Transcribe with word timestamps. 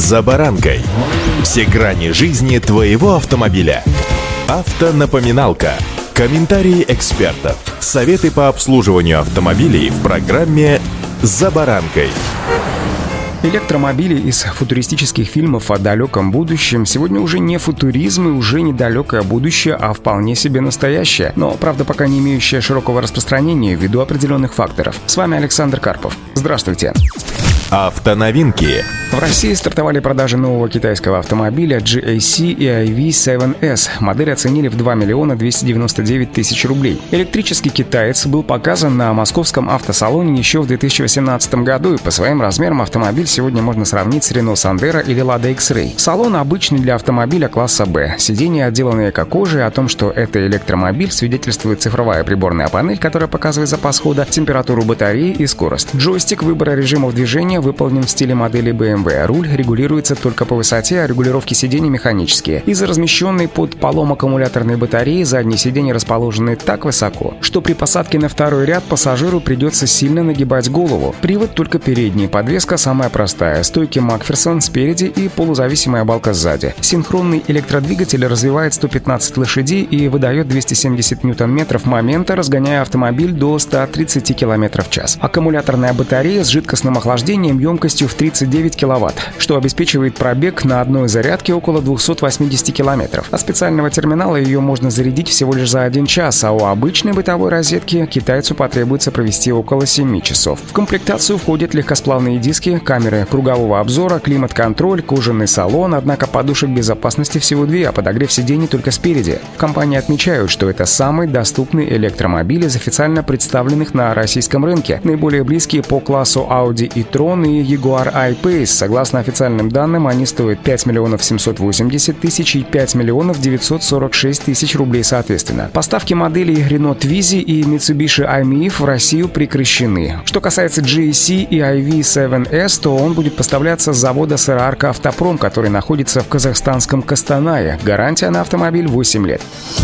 «За 0.00 0.22
баранкой». 0.22 0.80
Все 1.42 1.66
грани 1.66 2.12
жизни 2.12 2.58
твоего 2.58 3.16
автомобиля. 3.16 3.84
Автонапоминалка. 4.48 5.74
Комментарии 6.14 6.86
экспертов. 6.88 7.58
Советы 7.80 8.30
по 8.30 8.48
обслуживанию 8.48 9.20
автомобилей 9.20 9.90
в 9.90 10.02
программе 10.02 10.80
«За 11.20 11.50
баранкой». 11.50 12.08
Электромобили 13.42 14.18
из 14.18 14.42
футуристических 14.42 15.28
фильмов 15.28 15.70
о 15.70 15.76
далеком 15.76 16.30
будущем 16.30 16.86
сегодня 16.86 17.20
уже 17.20 17.38
не 17.38 17.58
футуризм 17.58 18.28
и 18.28 18.30
уже 18.30 18.62
не 18.62 18.72
далекое 18.72 19.22
будущее, 19.22 19.74
а 19.74 19.92
вполне 19.92 20.34
себе 20.34 20.62
настоящее, 20.62 21.34
но, 21.36 21.50
правда, 21.50 21.84
пока 21.84 22.06
не 22.06 22.20
имеющее 22.20 22.62
широкого 22.62 23.02
распространения 23.02 23.74
ввиду 23.74 24.00
определенных 24.00 24.54
факторов. 24.54 24.96
С 25.04 25.18
вами 25.18 25.36
Александр 25.36 25.78
Карпов. 25.78 26.16
Здравствуйте. 26.34 26.94
Автоновинки. 27.68 28.82
В 29.10 29.18
России 29.18 29.52
стартовали 29.54 29.98
продажи 29.98 30.36
нового 30.36 30.68
китайского 30.68 31.18
автомобиля 31.18 31.78
GAC 31.78 32.56
EIV 32.56 33.08
7S. 33.08 33.88
Модель 33.98 34.32
оценили 34.32 34.68
в 34.68 34.76
2 34.76 34.94
миллиона 34.94 35.34
299 35.34 36.32
тысяч 36.32 36.64
рублей. 36.64 37.02
Электрический 37.10 37.70
китаец 37.70 38.26
был 38.26 38.44
показан 38.44 38.96
на 38.96 39.12
московском 39.12 39.68
автосалоне 39.68 40.38
еще 40.38 40.60
в 40.60 40.68
2018 40.68 41.54
году, 41.56 41.94
и 41.94 41.98
по 41.98 42.12
своим 42.12 42.40
размерам 42.40 42.82
автомобиль 42.82 43.26
сегодня 43.26 43.62
можно 43.62 43.84
сравнить 43.84 44.22
с 44.22 44.30
Renault 44.30 44.54
Sandero 44.54 45.04
или 45.04 45.24
Lada 45.24 45.50
X-Ray. 45.50 45.98
Салон 45.98 46.36
обычный 46.36 46.78
для 46.78 46.94
автомобиля 46.94 47.48
класса 47.48 47.86
B. 47.86 48.14
Сиденья 48.16 48.66
отделаны 48.66 49.10
эко-кожей, 49.10 49.66
о 49.66 49.72
том, 49.72 49.88
что 49.88 50.12
это 50.12 50.46
электромобиль, 50.46 51.10
свидетельствует 51.10 51.82
цифровая 51.82 52.22
приборная 52.22 52.68
панель, 52.68 52.98
которая 52.98 53.28
показывает 53.28 53.70
запас 53.70 53.98
хода, 53.98 54.24
температуру 54.24 54.82
батареи 54.82 55.32
и 55.32 55.48
скорость. 55.48 55.96
Джойстик 55.96 56.44
выбора 56.44 56.76
режимов 56.76 57.12
движения 57.12 57.58
выполнен 57.58 58.04
в 58.04 58.10
стиле 58.10 58.36
модели 58.36 58.72
BMW. 58.72 58.99
Руль 59.08 59.48
регулируется 59.50 60.14
только 60.14 60.44
по 60.44 60.54
высоте, 60.54 61.00
а 61.00 61.06
регулировки 61.06 61.54
сидений 61.54 61.88
механические. 61.88 62.62
Из-за 62.66 62.86
размещенной 62.86 63.48
под 63.48 63.76
полом 63.78 64.12
аккумуляторной 64.12 64.76
батареи 64.76 65.22
задние 65.22 65.58
сиденья 65.58 65.94
расположены 65.94 66.56
так 66.56 66.84
высоко, 66.84 67.34
что 67.40 67.60
при 67.60 67.72
посадке 67.72 68.18
на 68.18 68.28
второй 68.28 68.66
ряд 68.66 68.84
пассажиру 68.84 69.40
придется 69.40 69.86
сильно 69.86 70.22
нагибать 70.22 70.70
голову. 70.70 71.14
Привод 71.20 71.54
только 71.54 71.78
передний, 71.78 72.28
подвеска 72.28 72.76
самая 72.76 73.08
простая, 73.10 73.62
стойки 73.62 73.98
Макферсон 73.98 74.60
спереди 74.60 75.04
и 75.04 75.28
полузависимая 75.28 76.04
балка 76.04 76.32
сзади. 76.32 76.74
Синхронный 76.80 77.42
электродвигатель 77.48 78.26
развивает 78.26 78.74
115 78.74 79.36
лошадей 79.36 79.82
и 79.82 80.08
выдает 80.08 80.48
270 80.48 81.24
ньютон-метров 81.24 81.86
момента, 81.86 82.36
разгоняя 82.36 82.82
автомобиль 82.82 83.32
до 83.32 83.58
130 83.58 84.36
км 84.36 84.82
в 84.82 84.90
час. 84.90 85.18
Аккумуляторная 85.20 85.92
батарея 85.92 86.44
с 86.44 86.48
жидкостным 86.48 86.96
охлаждением 86.96 87.58
емкостью 87.58 88.08
в 88.08 88.14
39 88.14 88.76
киловатт, 88.90 89.14
что 89.38 89.56
обеспечивает 89.56 90.14
пробег 90.14 90.64
на 90.64 90.80
одной 90.80 91.08
зарядке 91.08 91.54
около 91.54 91.80
280 91.80 92.74
километров. 92.74 93.28
А 93.30 93.38
специального 93.38 93.90
терминала 93.90 94.36
ее 94.36 94.60
можно 94.60 94.90
зарядить 94.90 95.28
всего 95.28 95.52
лишь 95.52 95.70
за 95.70 95.84
один 95.84 96.06
час, 96.06 96.42
а 96.44 96.52
у 96.52 96.64
обычной 96.64 97.12
бытовой 97.12 97.50
розетки 97.50 98.04
китайцу 98.06 98.54
потребуется 98.54 99.10
провести 99.10 99.52
около 99.52 99.86
7 99.86 100.20
часов. 100.20 100.58
В 100.66 100.72
комплектацию 100.72 101.38
входят 101.38 101.74
легкосплавные 101.74 102.38
диски, 102.38 102.78
камеры 102.78 103.26
кругового 103.30 103.80
обзора, 103.80 104.18
климат-контроль, 104.18 105.02
кожаный 105.02 105.46
салон, 105.46 105.94
однако 105.94 106.26
подушек 106.26 106.70
безопасности 106.70 107.38
всего 107.38 107.66
две, 107.66 107.88
а 107.88 107.92
подогрев 107.92 108.32
сидений 108.32 108.66
только 108.66 108.90
спереди. 108.90 109.38
В 109.54 109.58
компании 109.58 109.98
отмечают, 109.98 110.50
что 110.50 110.68
это 110.68 110.84
самый 110.84 111.28
доступный 111.28 111.88
электромобиль 111.96 112.64
из 112.64 112.76
официально 112.76 113.22
представленных 113.22 113.94
на 113.94 114.14
российском 114.14 114.64
рынке. 114.64 115.00
Наиболее 115.04 115.44
близкие 115.44 115.82
по 115.82 116.00
классу 116.00 116.46
Audi 116.50 116.90
и 116.92 117.02
Tron 117.02 117.40
Tucson 117.40 117.46
и 117.46 117.62
Jaguar 117.62 118.10
I-Pace. 118.14 118.79
Согласно 118.80 119.18
официальным 119.18 119.68
данным, 119.68 120.06
они 120.06 120.24
стоят 120.24 120.60
5 120.60 120.86
миллионов 120.86 121.22
780 121.22 122.18
тысяч 122.18 122.56
и 122.56 122.62
5 122.62 122.94
миллионов 122.94 123.38
946 123.38 124.44
тысяч 124.44 124.74
рублей 124.74 125.04
соответственно. 125.04 125.68
Поставки 125.70 126.14
моделей 126.14 126.66
Renault 126.66 127.00
Twizy 127.00 127.40
и 127.40 127.62
Mitsubishi 127.62 128.24
i-MiEV 128.24 128.70
в 128.70 128.84
Россию 128.86 129.28
прекращены. 129.28 130.20
Что 130.24 130.40
касается 130.40 130.80
GAC 130.80 131.46
и 131.50 131.58
IV7S, 131.58 132.80
то 132.80 132.96
он 132.96 133.12
будет 133.12 133.36
поставляться 133.36 133.92
с 133.92 133.98
завода 133.98 134.38
Сырарка 134.38 134.88
Автопром, 134.88 135.36
который 135.36 135.68
находится 135.68 136.22
в 136.22 136.28
казахстанском 136.28 137.02
Костанае. 137.02 137.78
Гарантия 137.82 138.30
на 138.30 138.40
автомобиль 138.40 138.86
8 138.86 139.26
лет. 139.26 139.42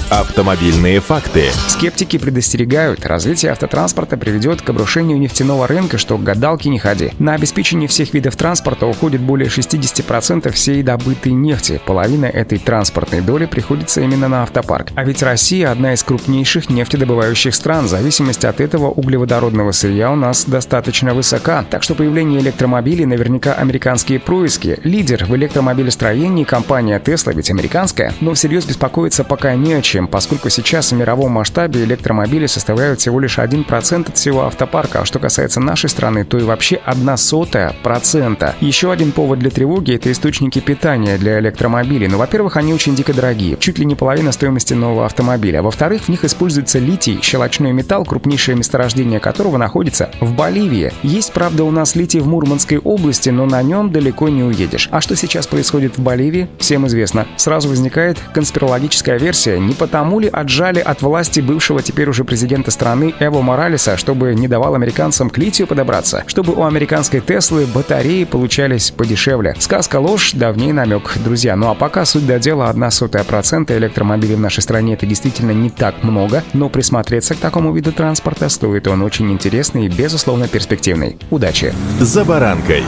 Автомобильные 0.09 1.01
факты. 1.01 1.51
Скептики 1.69 2.17
предостерегают, 2.17 3.05
развитие 3.05 3.53
автотранспорта 3.53 4.17
приведет 4.17 4.63
к 4.63 4.71
обрушению 4.71 5.19
нефтяного 5.19 5.67
рынка, 5.67 5.99
что 5.99 6.17
гадалки 6.17 6.69
не 6.69 6.79
ходи. 6.79 7.11
На 7.19 7.35
обеспечение 7.35 7.89
всех 7.89 8.15
видов 8.15 8.37
транспорта 8.37 8.86
уходит 8.87 9.21
более 9.21 9.49
60% 9.49 10.51
всей 10.53 10.83
добытой 10.83 11.33
нефти. 11.33 11.81
Половина 11.85 12.27
этой 12.27 12.59
транспортной 12.59 13.21
доли 13.21 13.47
приходится 13.47 14.01
именно 14.01 14.29
на 14.29 14.43
автопарк. 14.43 14.89
А 14.95 15.05
ведь 15.05 15.23
Россия 15.23 15.71
одна 15.71 15.95
из 15.95 16.03
крупнейших 16.03 16.71
нефтедобывающих 16.71 17.55
стран. 17.55 17.89
Зависимость 17.89 18.45
от 18.45 18.61
этого 18.61 18.91
углеводородного 18.91 19.73
сырья 19.73 20.11
у 20.11 20.17
нас 20.17 20.45
достаточно 20.45 21.15
высока. 21.15 21.65
Так 21.69 21.83
что 21.83 21.95
появление 21.95 22.41
электромобилей 22.41 23.05
наверняка 23.05 23.53
американские 23.55 24.19
происки. 24.19 24.79
Лидер 24.83 25.25
в 25.27 25.37
электромобилестроении 25.37 26.45
компания 26.45 26.99
Tesla, 26.99 27.35
ведь 27.35 27.51
американская, 27.51 28.13
но 28.21 28.35
всерьез 28.35 28.65
беспокоиться 28.65 29.25
пока 29.25 29.55
не 29.55 29.75
о 29.75 29.83
чем 29.83 30.09
поскольку 30.17 30.49
сейчас 30.49 30.93
в 30.93 30.97
мировом 30.97 31.33
масштабе 31.33 31.85
электромобили 31.85 32.47
составляют 32.47 33.01
всего 33.01 33.21
лишь 33.21 33.39
1% 33.39 34.09
от 34.09 34.17
всего 34.17 34.47
автопарка, 34.47 35.01
а 35.01 35.05
что 35.05 35.19
касается 35.19 35.61
нашей 35.61 35.91
страны, 35.91 36.25
то 36.25 36.39
и 36.39 36.43
вообще 36.43 36.77
1 36.77 37.17
сотая 37.19 37.75
процента. 37.83 38.55
Один 38.85 39.13
повод 39.13 39.39
для 39.39 39.51
тревоги– 39.51 39.95
это 39.95 40.13
источники 40.13 40.59
питания 40.59 41.17
для 41.17 41.41
электромобилей. 41.41 42.07
Ну, 42.07 42.19
во-первых, 42.19 42.59
они 42.59 42.75
очень 42.75 42.95
дико 42.95 43.15
дорогие, 43.15 43.57
чуть 43.59 43.79
ли 43.79 43.87
не 43.87 43.95
половина 43.95 44.33
стоимости 44.33 44.75
нового 44.75 45.07
автомобиля. 45.07 45.63
Во-вторых, 45.63 46.03
в 46.03 46.09
них 46.11 46.25
используется 46.25 46.79
литий, 46.79 47.19
щелочной 47.23 47.73
металл, 47.73 48.05
крупнейшее 48.05 48.57
месторождение 48.57 49.19
которого 49.19 49.57
находится 49.57 50.11
в 50.21 50.35
Боливии. 50.35 50.93
Есть, 51.03 51.33
правда, 51.33 51.65
у 51.65 51.71
нас 51.71 51.97
литий 51.97 52.21
в 52.21 52.27
Мурманской 52.27 52.77
области, 52.79 53.31
но 53.31 53.47
на 53.47 53.63
нем 53.63 53.91
далеко 53.91 54.29
не 54.29 54.45
уедешь. 54.45 54.89
А 54.93 55.01
что 55.01 55.17
сейчас 55.17 55.47
происходит 55.47 55.97
в 55.97 56.03
Боливии, 56.03 56.49
всем 56.59 56.87
известно. 56.87 57.27
Сразу 57.37 57.71
возникает 57.71 58.19
конспирологическая 58.35 59.19
версия, 59.19 59.59
не 59.59 59.73
по 59.73 59.87
потому 59.87 60.19
ли 60.19 60.29
отжали 60.29 60.81
от 60.81 61.01
власти 61.01 61.39
бывшего 61.39 61.81
теперь 61.81 62.09
уже 62.09 62.25
президента 62.25 62.73
страны 62.73 63.15
Эво 63.21 63.41
Моралеса, 63.41 63.97
чтобы 63.97 64.35
не 64.35 64.49
давал 64.49 64.75
американцам 64.75 65.31
к 65.31 65.39
литию 65.39 65.69
подобраться, 65.69 66.25
чтобы 66.27 66.55
у 66.55 66.65
американской 66.65 67.21
Теслы 67.21 67.67
батареи 67.73 68.25
получались 68.57 68.91
подешевле. 68.91 69.55
Сказка 69.59 70.01
ложь, 70.01 70.33
давней 70.33 70.73
намек, 70.73 71.13
друзья. 71.23 71.57
Ну 71.57 71.69
а 71.69 71.75
пока 71.75 72.07
суть 72.07 72.27
до 72.27 72.39
дела 72.39 72.71
одна 72.71 72.91
сотая 72.91 73.23
процента 73.23 73.77
электромобилей 73.77 74.35
в 74.35 74.41
нашей 74.41 74.63
стране 74.63 74.95
это 74.95 75.05
действительно 75.05 75.51
не 75.51 75.69
так 75.69 76.03
много, 76.03 76.43
но 76.55 76.71
присмотреться 76.71 77.35
к 77.35 77.39
такому 77.39 77.75
виду 77.75 77.93
транспорта 77.93 78.49
стоит 78.49 78.89
он 78.89 79.03
очень 79.03 79.31
интересный 79.31 79.85
и 79.85 79.89
безусловно 79.91 80.49
перспективный. 80.49 81.19
Удачи! 81.31 81.75
За 82.01 82.25
баранкой! 82.25 82.83